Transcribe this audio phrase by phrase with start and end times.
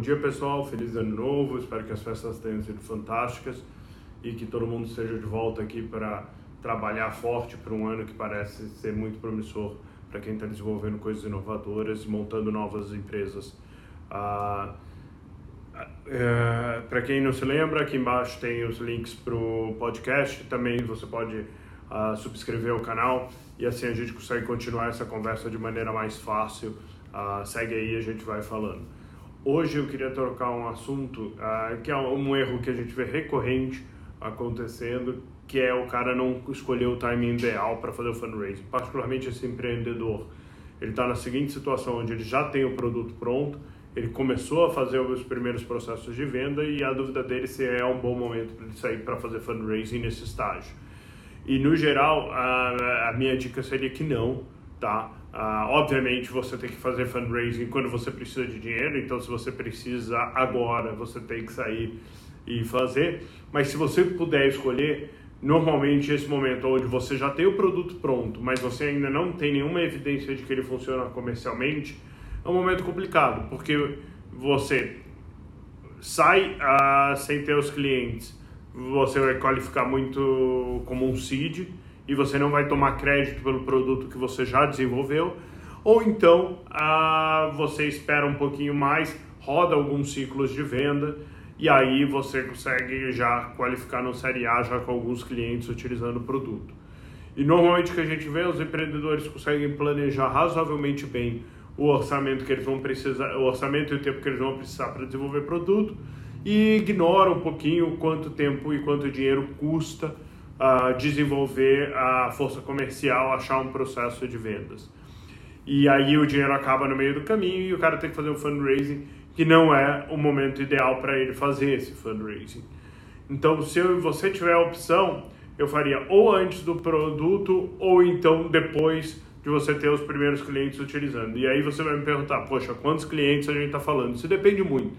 [0.00, 3.62] dia pessoal, feliz ano novo, espero que as festas tenham sido fantásticas
[4.22, 6.24] e que todo mundo esteja de volta aqui para
[6.62, 9.76] trabalhar forte para um ano que parece ser muito promissor
[10.10, 13.56] para quem está desenvolvendo coisas inovadoras, montando novas empresas.
[14.10, 14.74] Ah,
[16.06, 20.78] é, para quem não se lembra, aqui embaixo tem os links para o podcast, também
[20.78, 21.46] você pode
[21.90, 26.16] ah, subscrever o canal e assim a gente consegue continuar essa conversa de maneira mais
[26.18, 26.76] fácil.
[27.12, 28.99] Ah, segue aí, a gente vai falando.
[29.42, 33.04] Hoje eu queria trocar um assunto uh, que é um erro que a gente vê
[33.04, 33.82] recorrente
[34.20, 38.64] acontecendo, que é o cara não escolher o timing ideal para fazer o fundraising.
[38.64, 40.26] Particularmente esse empreendedor,
[40.78, 43.58] ele está na seguinte situação onde ele já tem o produto pronto,
[43.96, 47.82] ele começou a fazer os primeiros processos de venda e a dúvida dele se é
[47.82, 50.76] um bom momento para ele sair para fazer fundraising nesse estágio.
[51.46, 54.44] E no geral, a, a minha dica seria que não,
[54.78, 55.10] tá?
[55.32, 59.52] Uh, obviamente você tem que fazer fundraising quando você precisa de dinheiro, então se você
[59.52, 62.00] precisa agora, você tem que sair
[62.46, 63.22] e fazer.
[63.52, 68.40] Mas se você puder escolher, normalmente esse momento onde você já tem o produto pronto,
[68.40, 71.96] mas você ainda não tem nenhuma evidência de que ele funciona comercialmente,
[72.44, 73.98] é um momento complicado, porque
[74.32, 74.96] você
[76.00, 78.36] sai uh, sem ter os clientes,
[78.74, 81.68] você vai qualificar muito como um seed
[82.10, 85.36] e você não vai tomar crédito pelo produto que você já desenvolveu,
[85.84, 91.18] ou então ah, você espera um pouquinho mais, roda alguns ciclos de venda
[91.56, 96.20] e aí você consegue já qualificar no Série A já com alguns clientes utilizando o
[96.22, 96.74] produto.
[97.36, 101.44] E normalmente o que a gente vê, os empreendedores conseguem planejar razoavelmente bem
[101.78, 104.88] o orçamento que eles vão precisar, o orçamento e o tempo que eles vão precisar
[104.88, 105.96] para desenvolver produto
[106.44, 110.12] e ignora um pouquinho quanto tempo e quanto dinheiro custa
[110.60, 114.90] uh, desenvolver a força comercial, achar um processo de vendas.
[115.66, 118.30] E aí o dinheiro acaba no meio do caminho e o cara tem que fazer
[118.30, 122.64] um fundraising que não é o momento ideal para ele fazer esse fundraising.
[123.28, 125.24] Então, se você tiver a opção,
[125.56, 130.78] eu faria ou antes do produto ou então depois de você ter os primeiros clientes
[130.80, 131.38] utilizando.
[131.38, 134.16] E aí você vai me perguntar, poxa, quantos clientes a gente está falando?
[134.16, 134.94] Isso depende muito.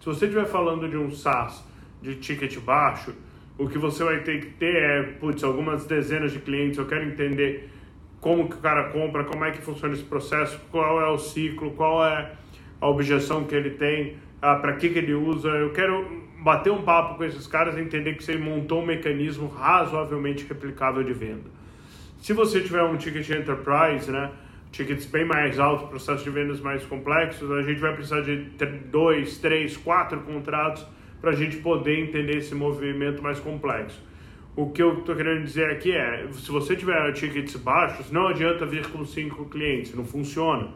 [0.00, 1.64] Se você estiver falando de um SaaS
[2.02, 3.14] de ticket baixo,
[3.56, 7.04] o que você vai ter que ter é, putz, algumas dezenas de clientes, eu quero
[7.04, 7.70] entender
[8.20, 11.70] como que o cara compra, como é que funciona esse processo, qual é o ciclo,
[11.72, 12.32] qual é
[12.80, 15.48] a objeção que ele tem, ah, para que, que ele usa.
[15.48, 19.46] Eu quero bater um papo com esses caras e entender que você montou um mecanismo
[19.46, 21.50] razoavelmente replicável de venda.
[22.18, 24.30] Se você tiver um ticket enterprise, né,
[24.72, 28.36] tickets bem mais altos, processos de vendas mais complexos, a gente vai precisar de
[28.90, 30.84] dois, três, quatro contratos
[31.20, 34.02] para a gente poder entender esse movimento mais complexo.
[34.56, 38.64] O que eu estou querendo dizer aqui é, se você tiver tickets baixos, não adianta
[38.64, 40.68] vir com cinco clientes, não funciona.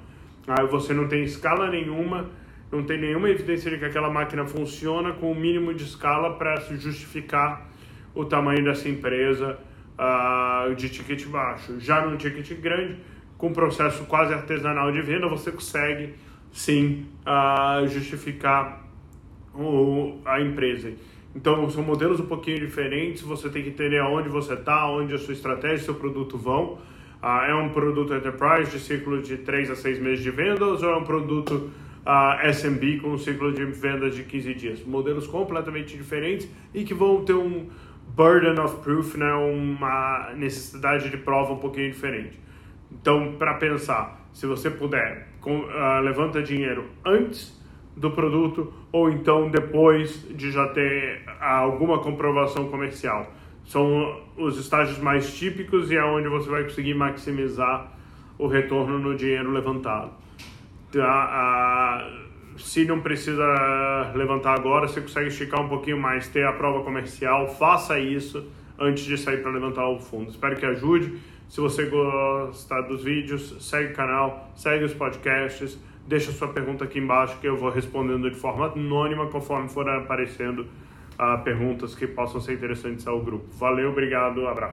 [0.48, 2.28] Aí você não tem escala nenhuma,
[2.72, 6.56] não tem nenhuma evidência de que aquela máquina funciona com o mínimo de escala para
[6.56, 7.68] justificar
[8.14, 9.58] o tamanho dessa empresa
[9.98, 11.78] uh, de ticket baixo.
[11.78, 12.96] Já no ticket grande,
[13.36, 16.14] com processo quase artesanal de venda, você consegue
[16.50, 18.87] sim uh, justificar
[20.24, 20.92] a empresa.
[21.34, 25.18] Então, são modelos um pouquinho diferentes, você tem que entender aonde você está, onde a
[25.18, 26.78] sua estratégia e seu produto vão.
[27.20, 30.90] Ah, é um produto enterprise de ciclo de 3 a 6 meses de vendas ou
[30.90, 31.70] é um produto
[32.06, 34.84] ah, SMB com um ciclo de vendas de 15 dias?
[34.84, 37.68] Modelos completamente diferentes e que vão ter um
[38.14, 42.38] burden of proof, né, uma necessidade de prova um pouquinho diferente.
[42.90, 47.58] Então, para pensar, se você puder, com, uh, levanta dinheiro antes
[47.98, 53.32] do produto ou então depois de já ter alguma comprovação comercial.
[53.64, 57.92] São os estágios mais típicos e é onde você vai conseguir maximizar
[58.38, 60.12] o retorno no dinheiro levantado.
[60.90, 62.08] Tá?
[62.56, 63.44] se não precisa
[64.14, 68.44] levantar agora, você consegue esticar um pouquinho mais, ter a prova comercial, faça isso
[68.78, 70.30] antes de sair para levantar o fundo.
[70.30, 71.18] Espero que ajude.
[71.48, 76.98] Se você gostar dos vídeos, segue o canal, segue os podcasts deixa sua pergunta aqui
[76.98, 82.40] embaixo que eu vou respondendo de forma anônima conforme for aparecendo uh, perguntas que possam
[82.40, 83.44] ser interessantes ao grupo.
[83.58, 84.66] Valeu, obrigado, abraço.